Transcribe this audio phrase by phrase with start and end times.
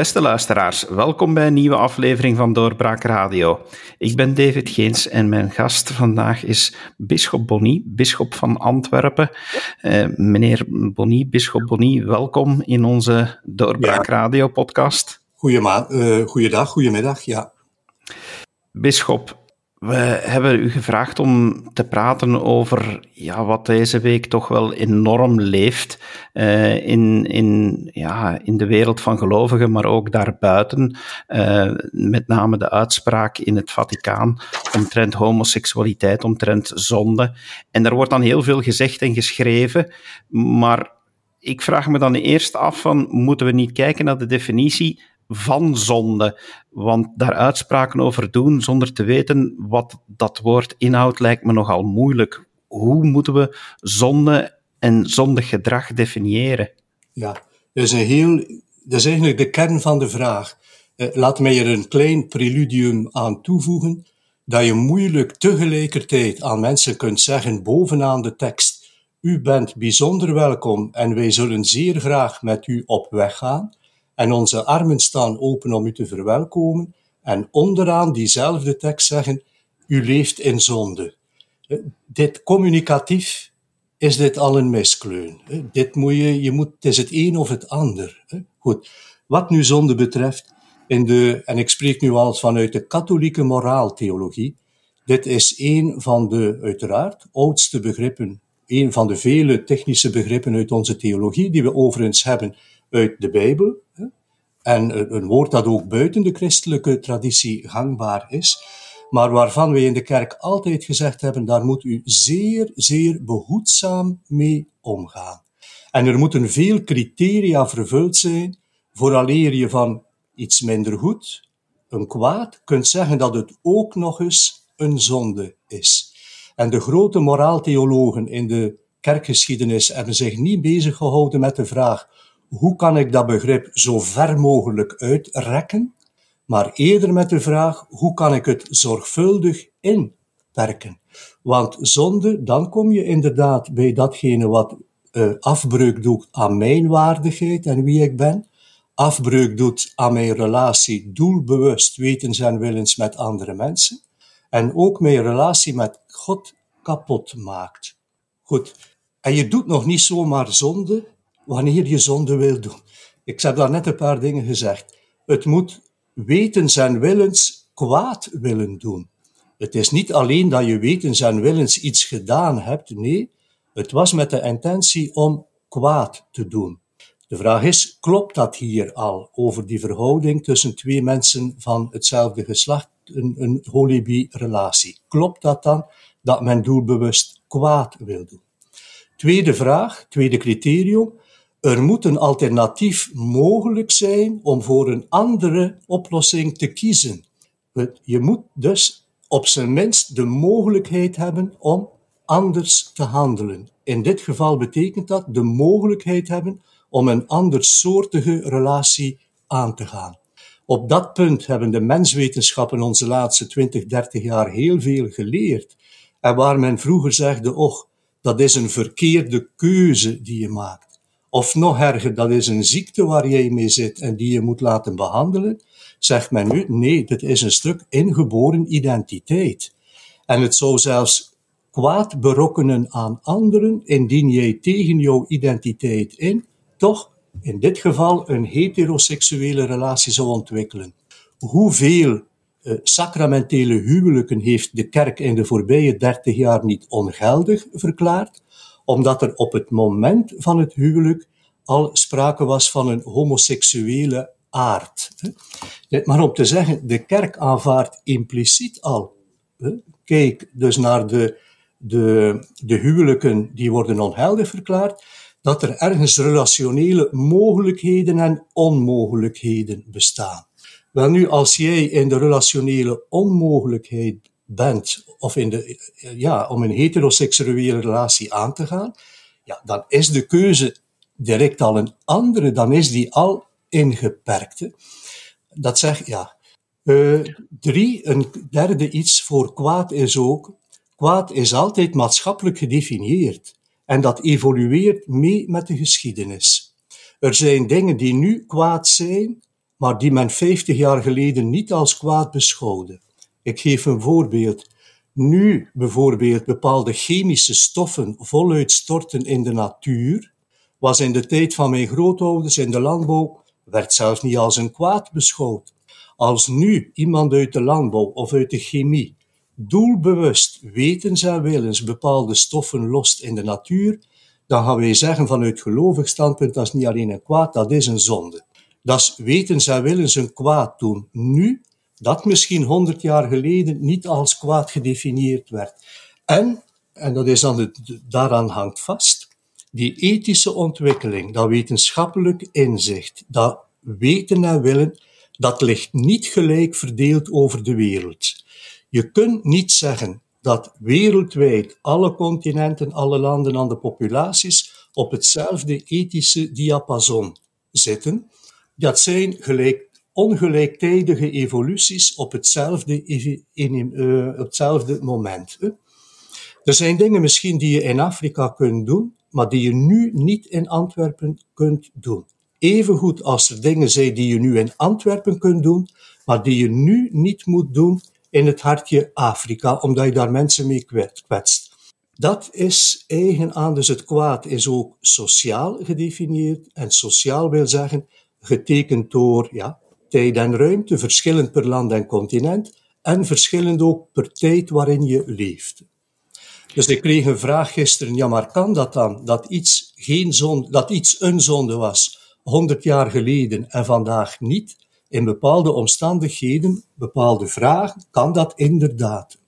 [0.00, 3.60] Beste luisteraars, welkom bij een nieuwe aflevering van Doorbraak Radio.
[3.98, 9.30] Ik ben David Geens en mijn gast vandaag is Bisschop Bonny, bisschop van Antwerpen.
[9.82, 15.20] Uh, meneer Bonny, bisschop Bonny, welkom in onze Doorbraak Radio podcast.
[15.44, 17.52] Uh, goeiedag, goedemiddag, ja.
[18.72, 19.38] Bisschop,
[19.80, 25.40] we hebben u gevraagd om te praten over ja, wat deze week toch wel enorm
[25.40, 25.98] leeft
[26.32, 30.96] uh, in, in, ja, in de wereld van gelovigen, maar ook daarbuiten.
[31.28, 34.40] Uh, met name de uitspraak in het Vaticaan
[34.76, 37.34] omtrent homoseksualiteit, omtrent zonde.
[37.70, 39.92] En daar wordt dan heel veel gezegd en geschreven,
[40.28, 40.90] maar
[41.38, 45.76] ik vraag me dan eerst af van, moeten we niet kijken naar de definitie van
[45.76, 46.40] zonde.
[46.70, 51.82] Want daar uitspraken over doen zonder te weten wat dat woord inhoudt, lijkt me nogal
[51.82, 52.48] moeilijk.
[52.66, 56.70] Hoe moeten we zonde en zondig gedrag definiëren?
[57.12, 57.32] Ja,
[57.72, 58.44] dat is, een heel,
[58.88, 60.58] is eigenlijk de kern van de vraag.
[60.96, 64.06] Eh, laat mij er een klein preludium aan toevoegen.
[64.44, 68.88] Dat je moeilijk tegelijkertijd aan mensen kunt zeggen, bovenaan de tekst,
[69.20, 73.70] u bent bijzonder welkom en wij zullen zeer graag met u op weg gaan.
[74.20, 76.94] En onze armen staan open om u te verwelkomen.
[77.22, 79.42] En onderaan diezelfde tekst zeggen,
[79.86, 81.14] u leeft in zonde.
[81.66, 83.52] Eh, dit communicatief
[83.98, 85.40] is dit al een miskleun.
[85.48, 88.24] Eh, dit moet je, je moet, het is het een of het ander.
[88.58, 88.90] Goed.
[89.26, 90.54] Wat nu zonde betreft,
[90.86, 94.56] in de, en ik spreek nu al vanuit de katholieke moraaltheologie,
[95.04, 100.70] dit is een van de, uiteraard, oudste begrippen, een van de vele technische begrippen uit
[100.70, 102.56] onze theologie, die we overigens hebben
[102.90, 103.82] uit de Bijbel.
[104.62, 108.64] En een woord dat ook buiten de christelijke traditie gangbaar is,
[109.10, 114.20] maar waarvan wij in de kerk altijd gezegd hebben, daar moet u zeer, zeer behoedzaam
[114.26, 115.42] mee omgaan.
[115.90, 118.58] En er moeten veel criteria vervuld zijn,
[118.92, 120.02] vooraleer je van
[120.34, 121.48] iets minder goed,
[121.88, 126.14] een kwaad, kunt zeggen dat het ook nog eens een zonde is.
[126.54, 132.08] En de grote moraaltheologen in de kerkgeschiedenis hebben zich niet bezig gehouden met de vraag
[132.50, 135.94] hoe kan ik dat begrip zo ver mogelijk uitrekken,
[136.44, 141.00] maar eerder met de vraag hoe kan ik het zorgvuldig inperken.
[141.42, 144.76] Want zonde, dan kom je inderdaad bij datgene wat
[145.12, 148.46] uh, afbreuk doet aan mijn waardigheid en wie ik ben,
[148.94, 154.00] afbreuk doet aan mijn relatie doelbewust, wetens en willens met andere mensen,
[154.50, 157.98] en ook mijn relatie met God kapot maakt.
[158.42, 158.74] Goed,
[159.20, 161.06] en je doet nog niet zomaar zonde,
[161.50, 162.80] wanneer je zonde wil doen.
[163.24, 164.96] Ik heb daar net een paar dingen gezegd.
[165.26, 165.80] Het moet
[166.12, 169.08] wetens en willens kwaad willen doen.
[169.58, 173.30] Het is niet alleen dat je wetens en willens iets gedaan hebt, nee,
[173.72, 176.80] het was met de intentie om kwaad te doen.
[177.28, 182.44] De vraag is, klopt dat hier al over die verhouding tussen twee mensen van hetzelfde
[182.44, 184.98] geslacht, een, een holibi-relatie?
[185.08, 185.86] Klopt dat dan
[186.22, 188.42] dat men doelbewust kwaad wil doen?
[189.16, 191.18] Tweede vraag, tweede criterium,
[191.60, 197.24] er moet een alternatief mogelijk zijn om voor een andere oplossing te kiezen.
[198.02, 201.88] Je moet dus op zijn minst de mogelijkheid hebben om
[202.24, 203.68] anders te handelen.
[203.84, 210.18] In dit geval betekent dat de mogelijkheid hebben om een andersoortige relatie aan te gaan.
[210.66, 215.76] Op dat punt hebben de menswetenschappen onze laatste 20, 30 jaar heel veel geleerd.
[216.20, 217.86] En waar men vroeger zegde, och,
[218.20, 220.89] dat is een verkeerde keuze die je maakt
[221.30, 224.60] of nog erger, dat is een ziekte waar jij mee zit en die je moet
[224.60, 225.60] laten behandelen,
[225.98, 229.74] zegt men nu, nee, dit is een stuk ingeboren identiteit.
[230.26, 231.32] En het zou zelfs
[231.70, 236.44] kwaad berokkenen aan anderen, indien jij tegen jouw identiteit in,
[236.76, 237.10] toch
[237.40, 240.94] in dit geval een heteroseksuele relatie zou ontwikkelen.
[241.38, 242.20] Hoeveel
[242.62, 248.42] uh, sacramentele huwelijken heeft de kerk in de voorbije dertig jaar niet ongeldig verklaard?
[248.90, 251.28] Omdat er op het moment van het huwelijk
[251.64, 255.10] al sprake was van een homoseksuele aard.
[256.04, 259.16] Maar om te zeggen, de kerk aanvaardt impliciet al.
[260.04, 261.38] Kijk dus naar de,
[261.76, 265.04] de, de huwelijken die worden onheldig verklaard,
[265.40, 270.46] dat er ergens relationele mogelijkheden en onmogelijkheden bestaan.
[270.92, 275.80] Wel nu, als jij in de relationele onmogelijkheid bent, of in de,
[276.16, 278.94] ja, om een heteroseksuele relatie aan te gaan,
[279.44, 280.76] ja, dan is de keuze
[281.16, 284.74] direct al een andere, dan is die al ingeperkte.
[285.54, 286.38] Dat zegt, ja.
[286.84, 287.20] Uh,
[287.60, 290.54] drie, een derde iets voor kwaad is ook,
[290.96, 293.54] kwaad is altijd maatschappelijk gedefinieerd.
[293.84, 296.74] En dat evolueert mee met de geschiedenis.
[297.18, 299.42] Er zijn dingen die nu kwaad zijn,
[299.76, 303.00] maar die men 50 jaar geleden niet als kwaad beschouwde.
[303.50, 304.66] Ik geef een voorbeeld.
[305.12, 310.32] Nu bijvoorbeeld bepaalde chemische stoffen voluit storten in de natuur,
[310.78, 314.70] was in de tijd van mijn grootouders in de landbouw, werd zelfs niet als een
[314.70, 315.74] kwaad beschouwd.
[316.16, 319.16] Als nu iemand uit de landbouw of uit de chemie
[319.54, 324.02] doelbewust wetens en willens bepaalde stoffen lost in de natuur,
[324.46, 327.86] dan gaan wij zeggen vanuit gelovig standpunt, dat is niet alleen een kwaad, dat is
[327.86, 328.44] een zonde.
[328.82, 331.08] Dat is wetens en willens een kwaad doen.
[331.12, 331.62] Nu,
[332.00, 335.74] dat misschien honderd jaar geleden niet als kwaad gedefinieerd werd.
[336.24, 336.62] En,
[336.92, 339.28] en dat is dan het, daaraan hangt vast,
[339.70, 344.98] die ethische ontwikkeling, dat wetenschappelijk inzicht, dat weten en willen,
[345.38, 348.44] dat ligt niet gelijk verdeeld over de wereld.
[348.88, 355.82] Je kunt niet zeggen dat wereldwijd alle continenten, alle landen en de populaties op hetzelfde
[355.84, 357.36] ethische diapason
[357.70, 358.30] zitten.
[358.74, 359.89] Dat zijn gelijk,
[360.20, 363.02] ongelijktijdige evoluties op hetzelfde,
[363.52, 363.92] in,
[364.38, 365.58] op hetzelfde moment.
[366.64, 370.46] Er zijn dingen misschien die je in Afrika kunt doen, maar die je nu niet
[370.46, 372.24] in Antwerpen kunt doen.
[372.58, 375.88] Evengoed als er dingen zijn die je nu in Antwerpen kunt doen,
[376.24, 378.00] maar die je nu niet moet doen
[378.30, 381.70] in het hartje Afrika, omdat je daar mensen mee kwetst.
[382.14, 386.68] Dat is eigen aan, dus het kwaad is ook sociaal gedefinieerd.
[386.72, 388.08] En sociaal wil zeggen
[388.40, 389.78] getekend door ja,
[390.10, 395.22] tijd en ruimte, verschillend per land en continent, en verschillend ook per tijd waarin je
[395.26, 395.82] leeft.
[396.74, 400.70] Dus ik kreeg een vraag gisteren, ja maar kan dat dan, dat iets, geen zonde,
[400.70, 404.76] dat iets een zonde was, 100 jaar geleden en vandaag niet?
[405.10, 409.38] in bepaalde omstandigheden, bepaalde vragen, kan dat inderdaad.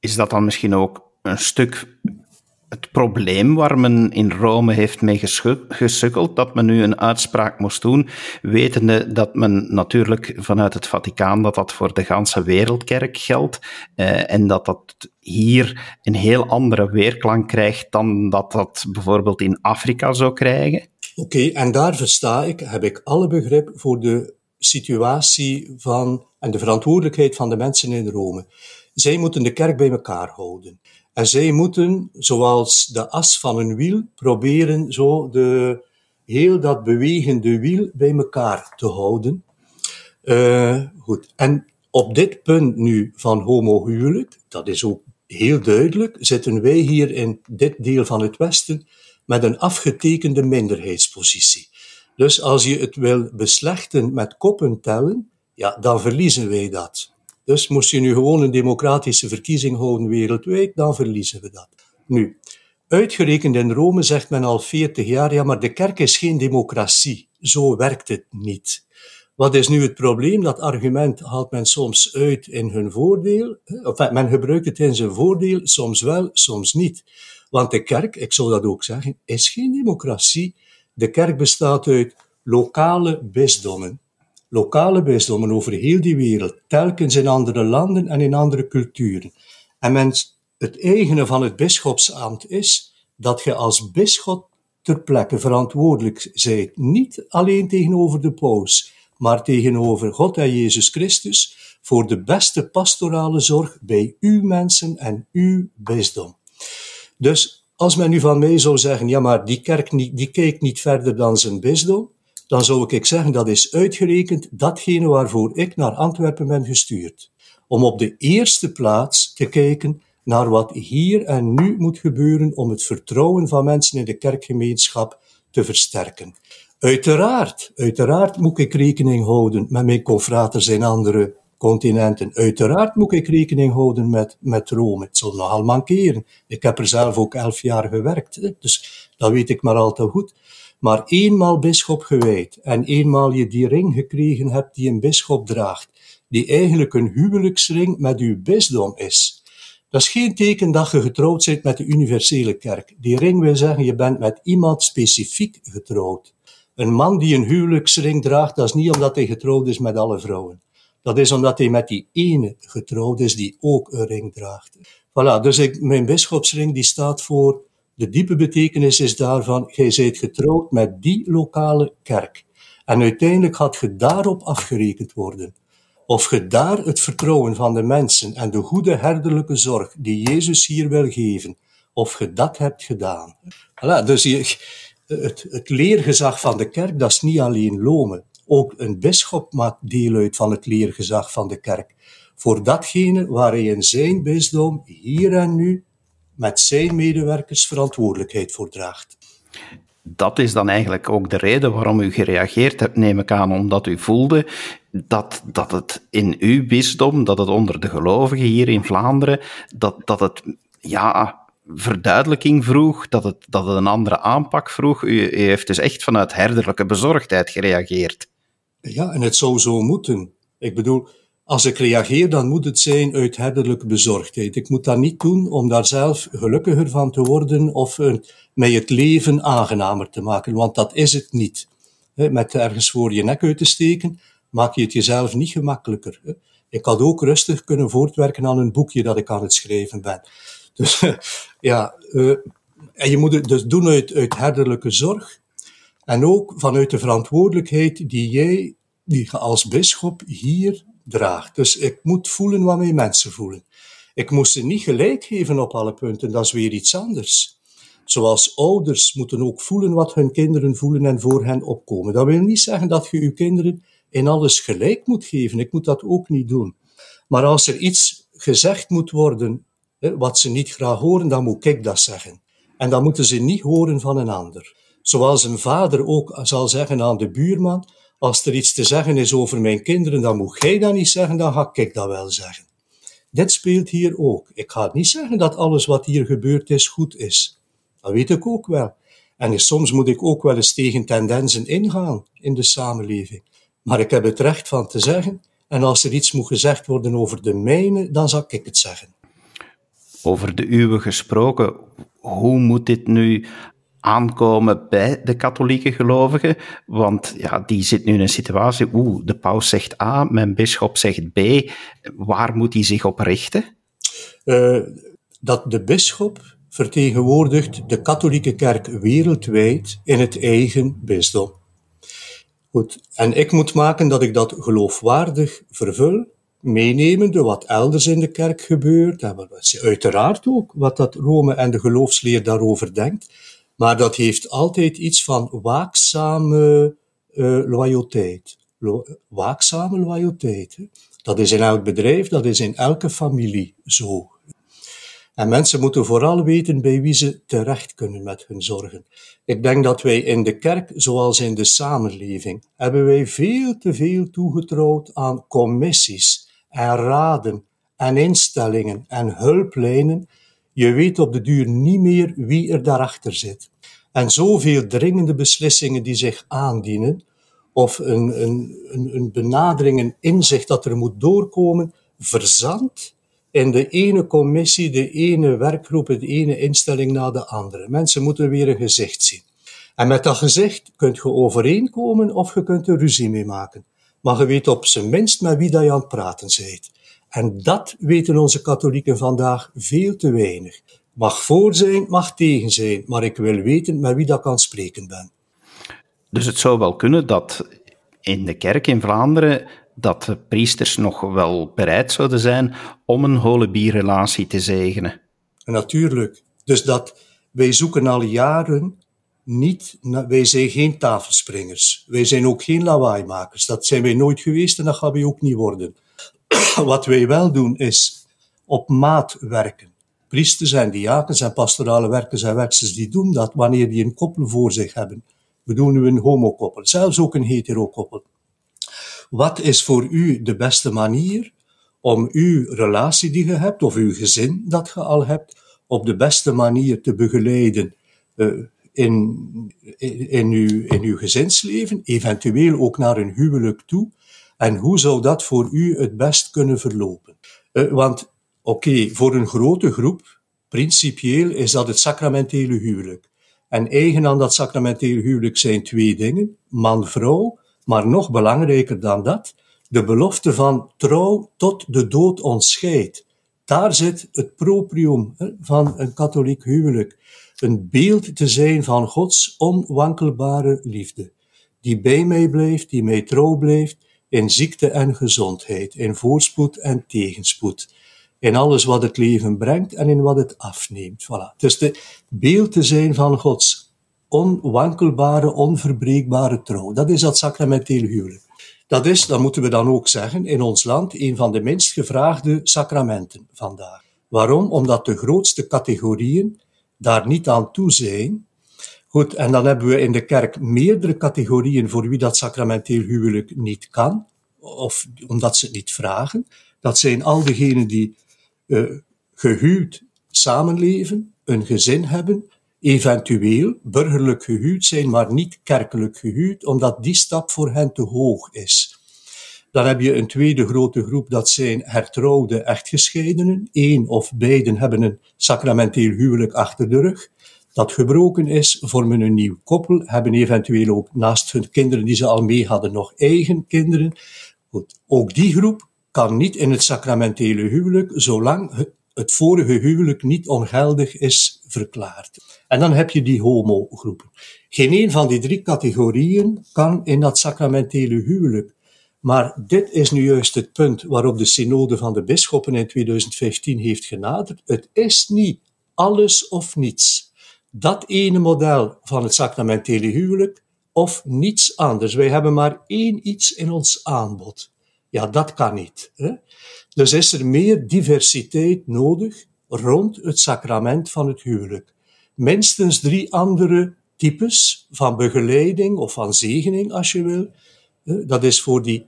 [0.00, 1.98] Is dat dan misschien ook een stuk
[2.68, 5.20] het probleem waar men in Rome heeft mee
[5.68, 8.08] gesukkeld, dat men nu een uitspraak moest doen,
[8.42, 13.58] wetende dat men natuurlijk vanuit het Vaticaan dat dat voor de ganse wereldkerk geldt
[13.94, 19.58] eh, en dat dat hier een heel andere weerklank krijgt dan dat dat bijvoorbeeld in
[19.60, 20.88] Afrika zou krijgen?
[21.14, 26.58] Oké, en daar versta ik, heb ik alle begrip voor de situatie van, en de
[26.58, 28.46] verantwoordelijkheid van de mensen in Rome.
[28.94, 30.80] Zij moeten de kerk bij elkaar houden.
[31.18, 35.80] En zij moeten, zoals de as van een wiel, proberen zo de,
[36.24, 39.44] heel dat bewegende wiel bij elkaar te houden.
[40.22, 41.32] Uh, goed.
[41.36, 47.10] En op dit punt nu van homohuwelijk, dat is ook heel duidelijk, zitten wij hier
[47.10, 48.86] in dit deel van het Westen
[49.24, 51.68] met een afgetekende minderheidspositie.
[52.16, 57.16] Dus als je het wil beslechten met koppen tellen, ja, dan verliezen wij dat.
[57.48, 61.68] Dus moest je nu gewoon een democratische verkiezing houden wereldwijd, dan verliezen we dat.
[62.06, 62.38] Nu,
[62.88, 67.28] uitgerekend in Rome zegt men al 40 jaar, ja, maar de kerk is geen democratie.
[67.40, 68.86] Zo werkt het niet.
[69.34, 70.42] Wat is nu het probleem?
[70.42, 73.56] Dat argument haalt men soms uit in hun voordeel.
[73.82, 77.04] Of men gebruikt het in zijn voordeel, soms wel, soms niet.
[77.50, 80.54] Want de kerk, ik zou dat ook zeggen, is geen democratie.
[80.92, 84.00] De kerk bestaat uit lokale bisdommen.
[84.48, 89.32] Lokale bisdommen over heel die wereld, telkens in andere landen en in andere culturen.
[89.78, 94.48] En mens, het eigene van het bisschopsambt is dat je als bisschop
[94.82, 101.56] ter plekke verantwoordelijk bent, niet alleen tegenover de paus, maar tegenover God en Jezus Christus,
[101.82, 106.36] voor de beste pastorale zorg bij uw mensen en uw bisdom.
[107.16, 110.80] Dus als men nu van mij zou zeggen, ja, maar die kerk die kijkt niet
[110.80, 112.10] verder dan zijn bisdom,
[112.48, 117.30] dan zou ik zeggen, dat is uitgerekend datgene waarvoor ik naar Antwerpen ben gestuurd.
[117.66, 122.70] Om op de eerste plaats te kijken naar wat hier en nu moet gebeuren om
[122.70, 126.34] het vertrouwen van mensen in de kerkgemeenschap te versterken.
[126.78, 132.30] Uiteraard, uiteraard moet ik rekening houden met mijn confraters in andere continenten.
[132.34, 135.04] Uiteraard moet ik rekening houden met, met Rome.
[135.04, 136.26] Het zal nogal mankeren.
[136.46, 140.08] Ik heb er zelf ook elf jaar gewerkt, dus dat weet ik maar al te
[140.08, 140.34] goed.
[140.78, 145.88] Maar eenmaal bisschop gewijd en eenmaal je die ring gekregen hebt die een bisschop draagt,
[146.28, 149.38] die eigenlijk een huwelijksring met uw bisdom is,
[149.90, 152.94] dat is geen teken dat je getrouwd bent met de universele kerk.
[152.98, 156.34] Die ring wil zeggen, je bent met iemand specifiek getrouwd.
[156.74, 160.18] Een man die een huwelijksring draagt, dat is niet omdat hij getrouwd is met alle
[160.18, 160.62] vrouwen.
[161.02, 164.78] Dat is omdat hij met die ene getrouwd is die ook een ring draagt.
[165.08, 167.62] Voilà, dus ik, mijn bischopsring die staat voor,
[167.98, 172.44] de diepe betekenis is daarvan, gij zijt getrouwd met die lokale kerk.
[172.84, 175.54] En uiteindelijk gaat je daarop afgerekend worden.
[176.06, 180.66] Of je daar het vertrouwen van de mensen en de goede herderlijke zorg die Jezus
[180.66, 181.56] hier wil geven,
[181.92, 183.36] of je dat hebt gedaan.
[183.74, 184.56] Voilà, dus je,
[185.06, 188.24] het, het leergezag van de kerk, dat is niet alleen lomen.
[188.46, 191.94] Ook een bisschop maakt deel uit van het leergezag van de kerk.
[192.34, 195.84] Voor datgene waar hij in zijn bisdom hier en nu
[196.38, 199.16] met zijn medewerkers verantwoordelijkheid voor draagt.
[200.02, 203.86] Dat is dan eigenlijk ook de reden waarom u gereageerd hebt, neem ik aan, omdat
[203.86, 204.46] u voelde
[204.90, 209.40] dat, dat het in uw bisdom, dat het onder de gelovigen hier in Vlaanderen,
[209.76, 210.42] dat, dat het
[210.80, 215.02] ja, verduidelijking vroeg, dat het, dat het een andere aanpak vroeg.
[215.02, 218.28] U, u heeft dus echt vanuit herderlijke bezorgdheid gereageerd.
[218.80, 220.32] Ja, en het zou zo moeten.
[220.58, 221.08] Ik bedoel,
[221.48, 224.56] als ik reageer, dan moet het zijn uit herderlijke bezorgdheid.
[224.56, 227.98] Ik moet dat niet doen om daar zelf gelukkiger van te worden of
[228.54, 231.68] mij het leven aangenamer te maken, want dat is het niet.
[232.14, 236.20] Met ergens voor je nek uit te steken, maak je het jezelf niet gemakkelijker.
[236.68, 240.20] Ik had ook rustig kunnen voortwerken aan een boekje dat ik aan het schrijven ben.
[240.74, 241.02] Dus
[241.60, 242.36] ja, uh,
[242.92, 245.40] en je moet het dus doen uit, uit herderlijke zorg.
[246.04, 248.74] En ook vanuit de verantwoordelijkheid die jij,
[249.04, 251.56] die als bischop hier draagt.
[251.56, 253.64] Dus ik moet voelen wat mijn mensen voelen.
[254.14, 257.60] Ik moest ze niet gelijk geven op alle punten, dat is weer iets anders.
[258.04, 262.12] Zoals ouders moeten ook voelen wat hun kinderen voelen en voor hen opkomen.
[262.12, 265.58] Dat wil niet zeggen dat je je kinderen in alles gelijk moet geven.
[265.58, 266.76] Ik moet dat ook niet doen.
[267.28, 269.66] Maar als er iets gezegd moet worden
[269.98, 272.40] wat ze niet graag horen, dan moet ik dat zeggen.
[272.76, 274.76] En dan moeten ze niet horen van een ander.
[275.02, 277.88] Zoals een vader ook zal zeggen aan de buurman,
[278.18, 281.36] als er iets te zeggen is over mijn kinderen, dan moet jij dat niet zeggen,
[281.36, 282.64] dan ga ik dat wel zeggen.
[283.30, 284.50] Dit speelt hier ook.
[284.54, 287.60] Ik ga niet zeggen dat alles wat hier gebeurd is goed is.
[288.00, 288.94] Dat weet ik ook wel.
[289.36, 293.42] En soms moet ik ook wel eens tegen tendensen ingaan in de samenleving.
[293.82, 295.42] Maar ik heb het recht van te zeggen.
[295.68, 299.14] En als er iets moet gezegd worden over de mijne, dan zal ik het zeggen.
[300.22, 301.74] Over de uwe gesproken,
[302.20, 303.46] hoe moet dit nu
[304.08, 306.56] aankomen bij de katholieke gelovigen?
[306.86, 310.96] Want ja, die zit nu in een situatie, oeh, de paus zegt A, mijn bisschop
[310.96, 311.40] zegt B.
[312.16, 313.64] Waar moet hij zich op richten?
[314.44, 314.80] Uh,
[315.40, 321.52] dat de bisschop vertegenwoordigt de katholieke kerk wereldwijd in het eigen bisdom.
[322.70, 326.26] Goed, en ik moet maken dat ik dat geloofwaardig vervul,
[326.60, 329.24] meenemende wat elders in de kerk gebeurt,
[329.82, 333.26] uiteraard ook wat dat Rome en de geloofsleer daarover denkt,
[333.78, 336.96] maar dat heeft altijd iets van waakzame
[337.32, 338.58] uh, loyaliteit.
[338.78, 340.78] Lo waakzame loyaliteit.
[341.22, 344.30] Dat is in elk bedrijf, dat is in elke familie zo.
[345.34, 349.06] En mensen moeten vooral weten bij wie ze terecht kunnen met hun zorgen.
[349.44, 353.94] Ik denk dat wij in de kerk, zoals in de samenleving, hebben wij veel te
[353.94, 357.64] veel toegetrouwd aan commissies en raden
[357.96, 360.28] en instellingen en hulplijnen
[360.78, 363.70] je weet op de duur niet meer wie er daarachter zit.
[364.12, 367.22] En zoveel dringende beslissingen die zich aandienen,
[367.72, 373.14] of een, een, een, benadering, een inzicht dat er moet doorkomen, verzandt
[373.50, 377.88] in de ene commissie, de ene werkgroep, de ene instelling na de andere.
[377.88, 379.42] Mensen moeten weer een gezicht zien.
[379.94, 383.84] En met dat gezicht kunt je overeenkomen of je kunt er ruzie mee maken.
[384.20, 386.90] Maar je weet op zijn minst met wie dat je aan het praten bent.
[387.28, 390.80] En dat weten onze katholieken vandaag veel te weinig.
[391.12, 395.06] Mag voor zijn, mag tegen zijn, maar ik wil weten met wie dat kan spreken
[395.06, 395.30] ben.
[396.30, 397.68] Dus het zou wel kunnen dat
[398.20, 403.36] in de kerk in Vlaanderen dat de priesters nog wel bereid zouden zijn om een
[403.36, 405.20] holebierrelatie te zegenen.
[405.64, 406.42] Natuurlijk.
[406.64, 407.16] Dus dat
[407.50, 408.98] wij zoeken al jaren
[409.44, 412.04] niet, wij zijn geen tafelspringers.
[412.06, 413.66] Wij zijn ook geen lawaaimakers.
[413.66, 415.96] Dat zijn wij nooit geweest en dat gaan wij ook niet worden.
[416.84, 418.26] Wat wij wel doen is
[418.64, 419.92] op maat werken.
[420.28, 424.48] Priesters en diakens en pastorale werkers en werksters die doen dat wanneer die een koppel
[424.48, 425.22] voor zich hebben.
[425.62, 428.22] We doen nu een homokoppel, zelfs ook een hetero-koppel.
[429.30, 431.52] Wat is voor u de beste manier
[432.00, 436.16] om uw relatie die je hebt, of uw gezin dat je al hebt, op de
[436.16, 437.94] beste manier te begeleiden
[438.36, 439.36] uh, in,
[439.96, 444.10] in, in, uw, in uw gezinsleven, eventueel ook naar een huwelijk toe,
[444.58, 447.38] en hoe zou dat voor u het best kunnen verlopen?
[447.72, 453.28] Uh, want, oké, voor een grote groep, principieel is dat het sacramentele huwelijk.
[453.68, 459.54] En eigen aan dat sacramentele huwelijk zijn twee dingen, man-vrouw, maar nog belangrijker dan dat,
[459.88, 463.26] de belofte van trouw tot de dood ons scheidt.
[463.64, 467.18] Daar zit het proprium van een katholiek huwelijk.
[467.56, 471.32] Een beeld te zijn van Gods onwankelbare liefde.
[471.80, 473.96] Die bij mij blijft, die mij trouw blijft,
[474.28, 477.88] in ziekte en gezondheid, in voorspoed en tegenspoed,
[478.38, 481.24] in alles wat het leven brengt en in wat het afneemt.
[481.24, 481.56] Voilà.
[481.56, 483.92] Dus de beeld te zijn van Gods
[484.28, 486.92] onwankelbare, onverbreekbare trouw.
[486.92, 488.42] Dat is dat sacramenteel huwelijk.
[488.86, 491.92] Dat is, dat moeten we dan ook zeggen, in ons land een van de minst
[491.92, 494.02] gevraagde sacramenten vandaag.
[494.28, 494.72] Waarom?
[494.72, 496.60] Omdat de grootste categorieën
[496.96, 498.46] daar niet aan toe zijn.
[499.10, 503.56] Goed, en dan hebben we in de kerk meerdere categorieën voor wie dat sacramenteel huwelijk
[503.56, 504.26] niet kan,
[504.58, 506.46] of omdat ze het niet vragen.
[506.80, 508.16] Dat zijn al diegenen die
[508.66, 508.90] uh,
[509.34, 512.50] gehuwd samenleven, een gezin hebben,
[512.80, 518.52] eventueel burgerlijk gehuwd zijn, maar niet kerkelijk gehuwd, omdat die stap voor hen te hoog
[518.52, 518.98] is.
[519.70, 523.68] Dan heb je een tweede grote groep, dat zijn hertrouwde echtgescheidenen.
[523.72, 527.28] Eén of beiden hebben een sacramenteel huwelijk achter de rug.
[527.78, 532.26] Dat gebroken is, vormen een nieuw koppel, hebben eventueel ook naast hun kinderen die ze
[532.26, 534.12] al mee hadden nog eigen kinderen.
[535.06, 541.18] Ook die groep kan niet in het sacramentele huwelijk, zolang het vorige huwelijk niet ongeldig
[541.18, 542.38] is verklaard.
[542.68, 544.30] En dan heb je die homogroepen.
[544.68, 548.74] Geen een van die drie categorieën kan in dat sacramentele huwelijk.
[549.20, 553.78] Maar dit is nu juist het punt waarop de synode van de bisschoppen in 2015
[553.78, 554.62] heeft genaderd.
[554.66, 555.60] Het is niet
[555.94, 557.27] alles of niets.
[557.70, 562.14] Dat ene model van het sacramentele huwelijk of niets anders.
[562.14, 564.70] Wij hebben maar één iets in ons aanbod.
[565.10, 566.12] Ja, dat kan niet.
[566.16, 566.30] Hè?
[566.88, 571.92] Dus is er meer diversiteit nodig rond het sacrament van het huwelijk.
[572.34, 577.50] Minstens drie andere types van begeleiding of van zegening, als je wil.
[578.26, 579.06] Dat is voor die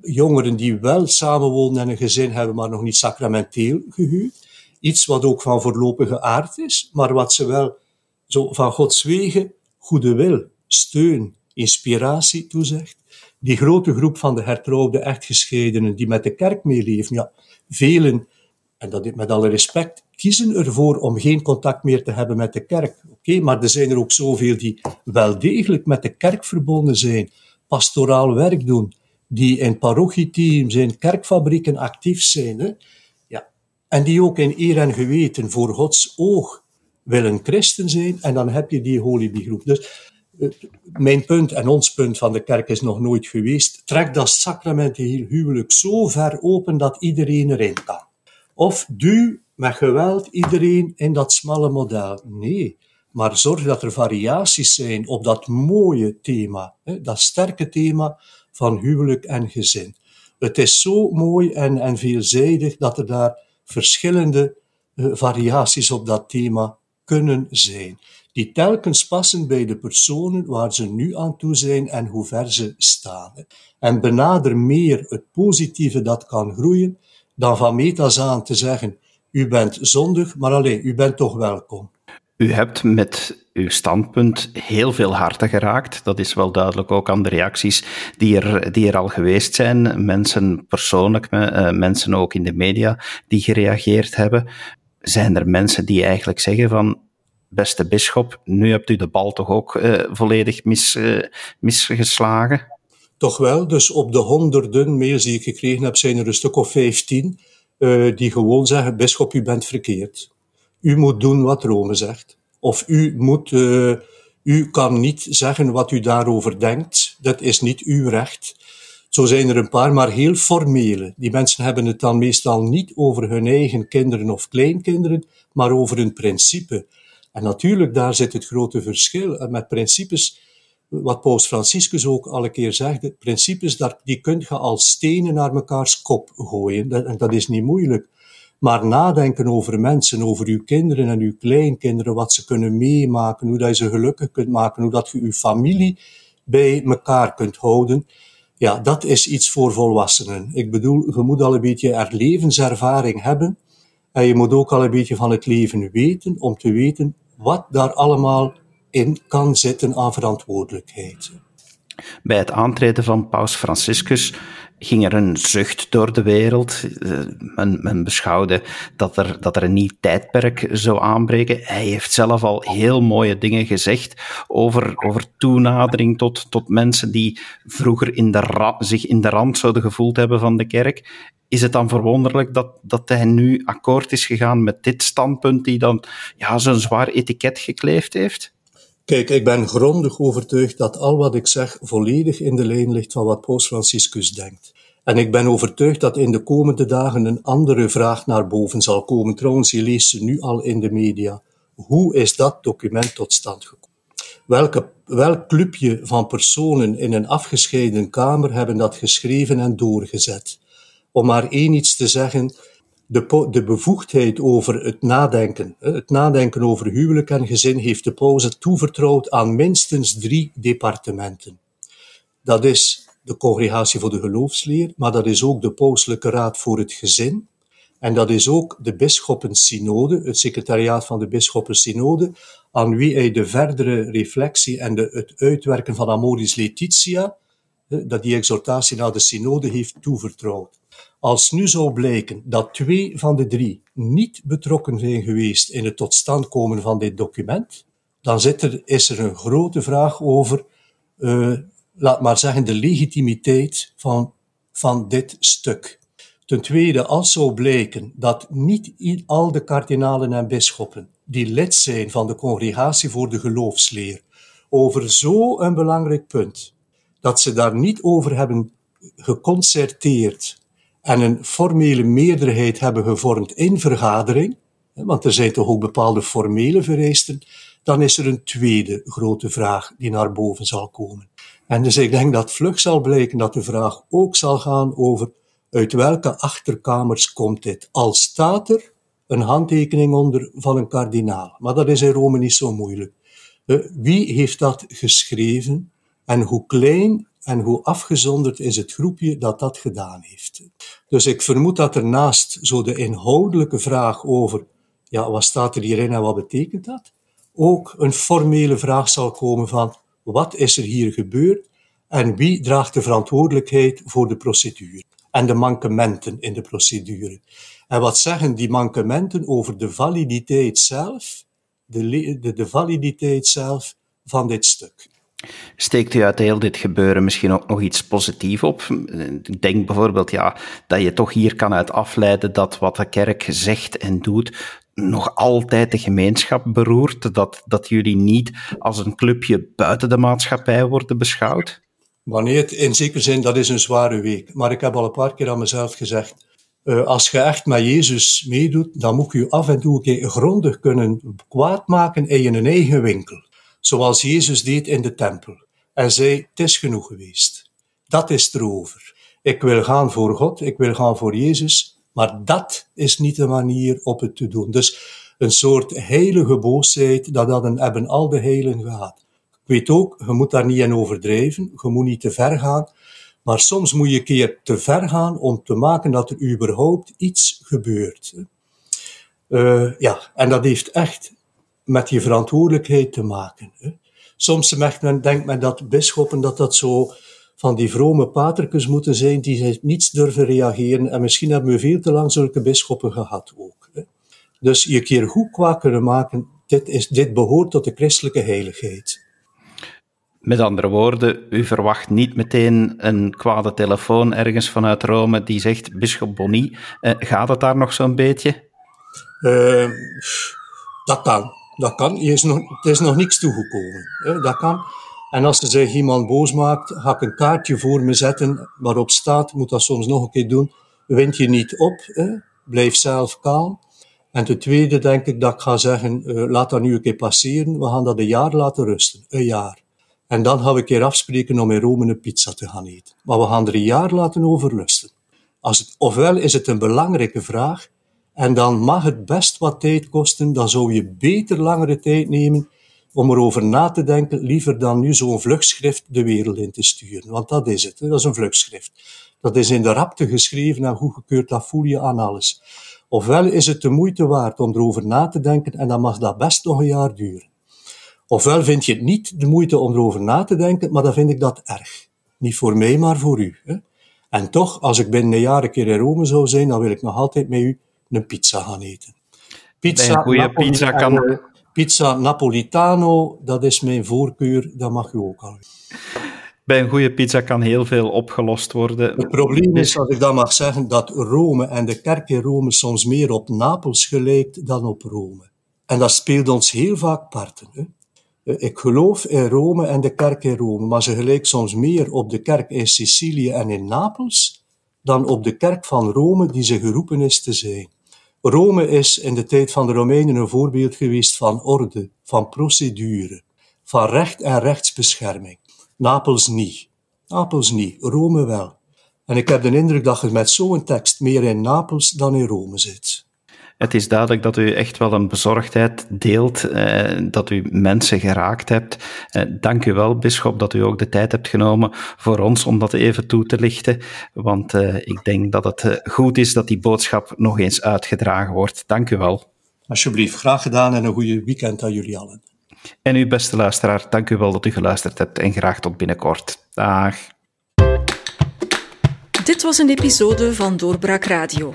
[0.00, 4.47] jongeren die wel samenwonen en een gezin hebben, maar nog niet sacramenteel gehuwd.
[4.80, 7.76] Iets wat ook van voorlopige aard is, maar wat ze wel
[8.26, 12.96] zo van Gods wegen goede wil, steun, inspiratie toezegt
[13.38, 17.30] die grote groep van de hertrouwde echtgescheidenen die met de kerk meeleven, ja,
[17.68, 18.28] velen,
[18.78, 22.66] en dat met alle respect, kiezen ervoor om geen contact meer te hebben met de
[22.66, 23.02] kerk.
[23.10, 27.30] Oké, maar er zijn er ook zoveel die wel degelijk met de kerk verbonden zijn,
[27.66, 28.92] pastoraal werk doen,
[29.28, 32.60] die in parochieteams, in kerkfabrieken actief zijn.
[32.60, 32.70] Hè?
[33.88, 36.64] En die ook in eer en geweten voor Gods oog
[37.02, 38.18] willen christen zijn.
[38.20, 39.62] En dan heb je die holy groep.
[39.64, 40.08] Dus
[40.82, 43.82] mijn punt en ons punt van de kerk is nog nooit geweest.
[43.86, 48.06] Trek dat sacramenteel huwelijk zo ver open dat iedereen erin kan.
[48.54, 52.20] Of duw met geweld iedereen in dat smalle model.
[52.24, 52.78] Nee,
[53.10, 58.20] maar zorg dat er variaties zijn op dat mooie thema, dat sterke thema
[58.52, 59.96] van huwelijk en gezin.
[60.38, 64.56] Het is zo mooi en, en veelzijdig dat er daar verschillende
[64.94, 67.98] eh, variaties op dat thema kunnen zijn
[68.38, 72.52] die telkens passen bij de personen waar ze nu aan toe zijn en hoe ver
[72.52, 73.32] ze staan.
[73.78, 76.98] En benader meer het positieve dat kan groeien,
[77.34, 78.98] dan van metas aan te zeggen,
[79.30, 81.90] u bent zondig, maar alleen, u bent toch welkom.
[82.38, 86.04] U hebt met uw standpunt heel veel harten geraakt.
[86.04, 87.84] Dat is wel duidelijk ook aan de reacties
[88.16, 90.04] die er, die er al geweest zijn.
[90.04, 94.48] Mensen persoonlijk, eh, mensen ook in de media die gereageerd hebben.
[95.00, 97.00] Zijn er mensen die eigenlijk zeggen van
[97.48, 101.22] beste bisschop, nu hebt u de bal toch ook uh, volledig mis, uh,
[101.60, 102.66] misgeslagen?
[103.16, 106.56] Toch wel, dus op de honderden mails die ik gekregen heb, zijn er een stuk
[106.56, 107.40] of vijftien
[107.78, 110.30] uh, die gewoon zeggen, bisschop, u bent verkeerd.
[110.80, 112.38] U moet doen wat Rome zegt.
[112.60, 113.50] Of u moet,
[114.42, 117.16] u kan niet zeggen wat u daarover denkt.
[117.20, 118.56] Dat is niet uw recht.
[119.08, 121.14] Zo zijn er een paar, maar heel formele.
[121.16, 125.98] Die mensen hebben het dan meestal niet over hun eigen kinderen of kleinkinderen, maar over
[125.98, 126.86] een principe.
[127.32, 130.40] En natuurlijk, daar zit het grote verschil met principes,
[130.88, 135.52] wat Paus Franciscus ook al een keer zegt, principes, die kun je als stenen naar
[135.52, 137.06] mekaars kop gooien.
[137.06, 138.08] en dat is niet moeilijk.
[138.58, 143.58] Maar nadenken over mensen, over uw kinderen en uw kleinkinderen, wat ze kunnen meemaken, hoe
[143.58, 145.98] dat je ze gelukkig kunt maken, hoe dat je uw familie
[146.44, 148.06] bij elkaar kunt houden,
[148.56, 150.50] ja, dat is iets voor volwassenen.
[150.52, 153.58] Ik bedoel, je moet al een beetje er levenservaring hebben
[154.12, 157.66] en je moet ook al een beetje van het leven weten om te weten wat
[157.70, 158.52] daar allemaal
[158.90, 161.30] in kan zitten aan verantwoordelijkheid.
[162.22, 164.32] Bij het aantreden van Paus Franciscus
[164.78, 166.84] ging er een zucht door de wereld.
[166.98, 168.62] Eh, men, men, beschouwde
[168.96, 171.60] dat er, dat er een nieuw tijdperk zou aanbreken.
[171.62, 177.40] Hij heeft zelf al heel mooie dingen gezegd over, over toenadering tot, tot mensen die
[177.66, 181.26] vroeger in de zich in de rand zouden gevoeld hebben van de kerk.
[181.48, 185.78] Is het dan verwonderlijk dat, dat hij nu akkoord is gegaan met dit standpunt, die
[185.78, 186.04] dan
[186.36, 188.56] ja, zo'n zwaar etiket gekleefd heeft?
[189.08, 193.12] Kijk, ik ben grondig overtuigd dat al wat ik zeg volledig in de lijn ligt
[193.12, 194.72] van wat Paus Franciscus denkt.
[195.04, 199.04] En ik ben overtuigd dat in de komende dagen een andere vraag naar boven zal
[199.04, 199.34] komen.
[199.34, 201.42] Trouwens, je leest ze nu al in de media.
[201.74, 203.88] Hoe is dat document tot stand gekomen?
[204.46, 210.58] welke, welk clubje van personen in een afgescheiden kamer hebben dat geschreven en doorgezet.
[211.12, 212.54] Om maar één iets te zeggen,
[213.10, 218.58] de, de bevoegdheid over het nadenken, het nadenken over huwelijk en gezin, heeft de pauze
[218.58, 221.58] toevertrouwd aan minstens drie departementen.
[222.42, 226.78] Dat is de Congregatie voor de Geloofsleer, maar dat is ook de Pauselijke Raad voor
[226.78, 227.48] het Gezin.
[227.98, 232.32] En dat is ook de Bisschoppensynode, het secretariaat van de Bisschoppensynode,
[232.72, 237.36] aan wie hij de verdere reflectie en de, het uitwerken van Amoris Laetitia,
[237.88, 240.78] dat die exhortatie naar de synode heeft toevertrouwd.
[241.20, 245.96] Als nu zou blijken dat twee van de drie niet betrokken zijn geweest in het
[245.96, 247.86] tot stand komen van dit document,
[248.20, 250.64] dan zit er, is er een grote vraag over,
[251.18, 251.58] uh,
[251.94, 254.32] laat maar zeggen, de legitimiteit van,
[254.72, 255.98] van dit stuk.
[256.44, 262.10] Ten tweede, als zou blijken dat niet al de kardinalen en bisschoppen die lid zijn
[262.10, 264.20] van de Congregatie voor de Geloofsleer
[264.68, 266.74] over zo'n belangrijk punt,
[267.20, 268.72] dat ze daar niet over hebben
[269.16, 270.57] geconcerteerd
[271.08, 274.56] en een formele meerderheid hebben gevormd in vergadering,
[274.94, 277.38] want er zijn toch ook bepaalde formele vereisten,
[277.82, 281.28] dan is er een tweede grote vraag die naar boven zal komen.
[281.66, 285.30] En dus ik denk dat vlug zal blijken dat de vraag ook zal gaan over
[285.70, 287.88] uit welke achterkamers komt dit?
[287.92, 288.92] Al staat er
[289.26, 293.12] een handtekening onder van een kardinaal, maar dat is in Rome niet zo moeilijk.
[293.94, 295.92] Wie heeft dat geschreven
[296.24, 300.62] en hoe klein en hoe afgezonderd is het groepje dat dat gedaan heeft?
[301.08, 304.66] Dus ik vermoed dat er naast zo de inhoudelijke vraag over,
[305.04, 307.12] ja, wat staat er hierin en wat betekent dat?
[307.54, 311.68] Ook een formele vraag zal komen van, wat is er hier gebeurd
[312.08, 317.40] en wie draagt de verantwoordelijkheid voor de procedure en de mankementen in de procedure?
[317.88, 321.44] En wat zeggen die mankementen over de validiteit zelf,
[321.84, 325.17] de, de, de validiteit zelf van dit stuk?
[325.76, 328.82] Steekt u uit heel dit gebeuren misschien ook nog iets positiefs op?
[329.42, 333.46] Ik denk bijvoorbeeld ja, dat je toch hier kan uit afleiden dat wat de kerk
[333.48, 339.68] zegt en doet nog altijd de gemeenschap beroert, dat, dat jullie niet als een clubje
[339.76, 341.80] buiten de maatschappij worden beschouwd?
[342.22, 344.54] Wanneer in zekere zin, dat is een zware week.
[344.54, 346.46] Maar ik heb al een paar keer aan mezelf gezegd,
[346.84, 350.28] uh, als je echt met Jezus meedoet, dan moet je af en toe een keer
[350.28, 353.46] grondig kunnen kwaad maken in je eigen winkel
[353.88, 355.56] zoals Jezus deed in de tempel.
[355.94, 357.70] En zei, het is genoeg geweest.
[358.06, 359.14] Dat is erover.
[359.42, 363.46] Ik wil gaan voor God, ik wil gaan voor Jezus, maar dat is niet de
[363.46, 364.70] manier op het te doen.
[364.70, 364.98] Dus
[365.38, 369.24] een soort heilige boosheid, dat hadden, hebben al de heilen gehad.
[369.50, 372.88] Ik weet ook, je moet daar niet in overdrijven, je moet niet te ver gaan,
[373.42, 377.12] maar soms moet je een keer te ver gaan om te maken dat er überhaupt
[377.16, 378.34] iets gebeurt.
[379.48, 381.32] Uh, ja, en dat heeft echt
[381.88, 383.72] met je verantwoordelijkheid te maken.
[383.78, 383.90] Hè.
[384.36, 387.10] Soms men, denkt men dat bisschoppen dat dat zo
[387.56, 391.10] van die vrome paterkes moeten zijn die niets durven reageren.
[391.10, 393.88] En misschien hebben we veel te lang zulke bisschoppen gehad ook.
[393.92, 394.02] Hè.
[394.60, 399.26] Dus je keer goed kwaad kunnen maken, dit, is, dit behoort tot de christelijke heiligheid.
[400.40, 405.98] Met andere woorden, u verwacht niet meteen een kwade telefoon ergens vanuit Rome die zegt,
[405.98, 408.68] bisschop Bonny, eh, gaat het daar nog zo'n beetje?
[409.40, 409.90] Uh,
[411.04, 411.57] dat kan.
[411.78, 412.16] Dat kan.
[412.16, 414.04] Er is nog, het is nog niks toegekomen.
[414.24, 414.40] Hè?
[414.40, 414.80] Dat kan.
[415.30, 419.10] En als er zich iemand boos maakt, ga ik een kaartje voor me zetten waarop
[419.10, 420.72] staat, moet dat soms nog een keer doen,
[421.06, 422.26] wind je niet op, hè?
[422.64, 423.78] blijf zelf kalm.
[424.32, 427.16] En ten tweede denk ik dat ik ga zeggen, uh, laat dat nu een keer
[427.16, 429.82] passeren, we gaan dat een jaar laten rusten, een jaar.
[430.26, 433.14] En dan gaan we een keer afspreken om in Rome een pizza te gaan eten.
[433.22, 435.10] Maar we gaan er een jaar laten over rusten.
[435.60, 437.88] Als ofwel is het een belangrijke vraag,
[438.38, 442.68] en dan mag het best wat tijd kosten, dan zou je beter langere tijd nemen
[443.12, 447.30] om erover na te denken, liever dan nu zo'n vlugschrift de wereld in te sturen.
[447.30, 448.92] Want dat is het, dat is een vlugschrift.
[449.40, 452.62] Dat is in de rapte geschreven en goedgekeurd, dat voel je aan alles.
[453.08, 456.38] Ofwel is het de moeite waard om erover na te denken en dan mag dat
[456.38, 457.48] best nog een jaar duren.
[458.26, 461.30] Ofwel vind je het niet de moeite om erover na te denken, maar dan vind
[461.30, 462.08] ik dat erg.
[462.36, 463.56] Niet voor mij, maar voor u.
[463.64, 463.76] Hè?
[464.30, 466.90] En toch, als ik binnen een jaar een keer in Rome zou zijn, dan wil
[466.90, 467.78] ik nog altijd met u
[468.10, 469.14] een pizza gaan eten.
[469.78, 471.24] Pizza, goede pizza kan...
[471.24, 471.36] Eh,
[471.72, 475.58] pizza Napolitano, dat is mijn voorkeur, dat mag u ook al.
[476.64, 479.16] Bij een goede pizza kan heel veel opgelost worden.
[479.16, 482.72] Het probleem is, als ik dat mag zeggen, dat Rome en de kerk in Rome
[482.72, 485.50] soms meer op Napels gelijkt dan op Rome.
[485.86, 487.68] En dat speelt ons heel vaak parten.
[487.72, 487.82] Hè?
[488.56, 492.30] Ik geloof in Rome en de kerk in Rome, maar ze gelijkt soms meer op
[492.30, 494.66] de kerk in Sicilië en in Napels
[495.02, 497.88] dan op de kerk van Rome die ze geroepen is te zijn.
[498.40, 503.42] Rome is in de tijd van de Romeinen een voorbeeld geweest van orde, van procedure,
[503.84, 505.58] van recht en rechtsbescherming.
[505.96, 506.88] Napels niet.
[507.26, 508.76] Napels niet, Rome wel.
[509.24, 512.46] En ik heb de indruk dat je met zo'n tekst meer in Napels dan in
[512.46, 513.26] Rome zit.
[513.78, 518.68] Het is duidelijk dat u echt wel een bezorgdheid deelt, eh, dat u mensen geraakt
[518.68, 518.96] hebt.
[519.30, 522.78] Eh, dank u wel, bisschop, dat u ook de tijd hebt genomen voor ons om
[522.78, 524.00] dat even toe te lichten.
[524.32, 528.54] Want eh, ik denk dat het eh, goed is dat die boodschap nog eens uitgedragen
[528.54, 528.84] wordt.
[528.86, 529.52] Dank u wel.
[529.86, 532.42] Alsjeblieft, graag gedaan en een goede weekend aan jullie allen.
[533.02, 536.66] En uw beste luisteraar, dank u wel dat u geluisterd hebt en graag tot binnenkort.
[536.72, 537.16] Dag.
[539.44, 541.74] Dit was een episode van Doorbraak Radio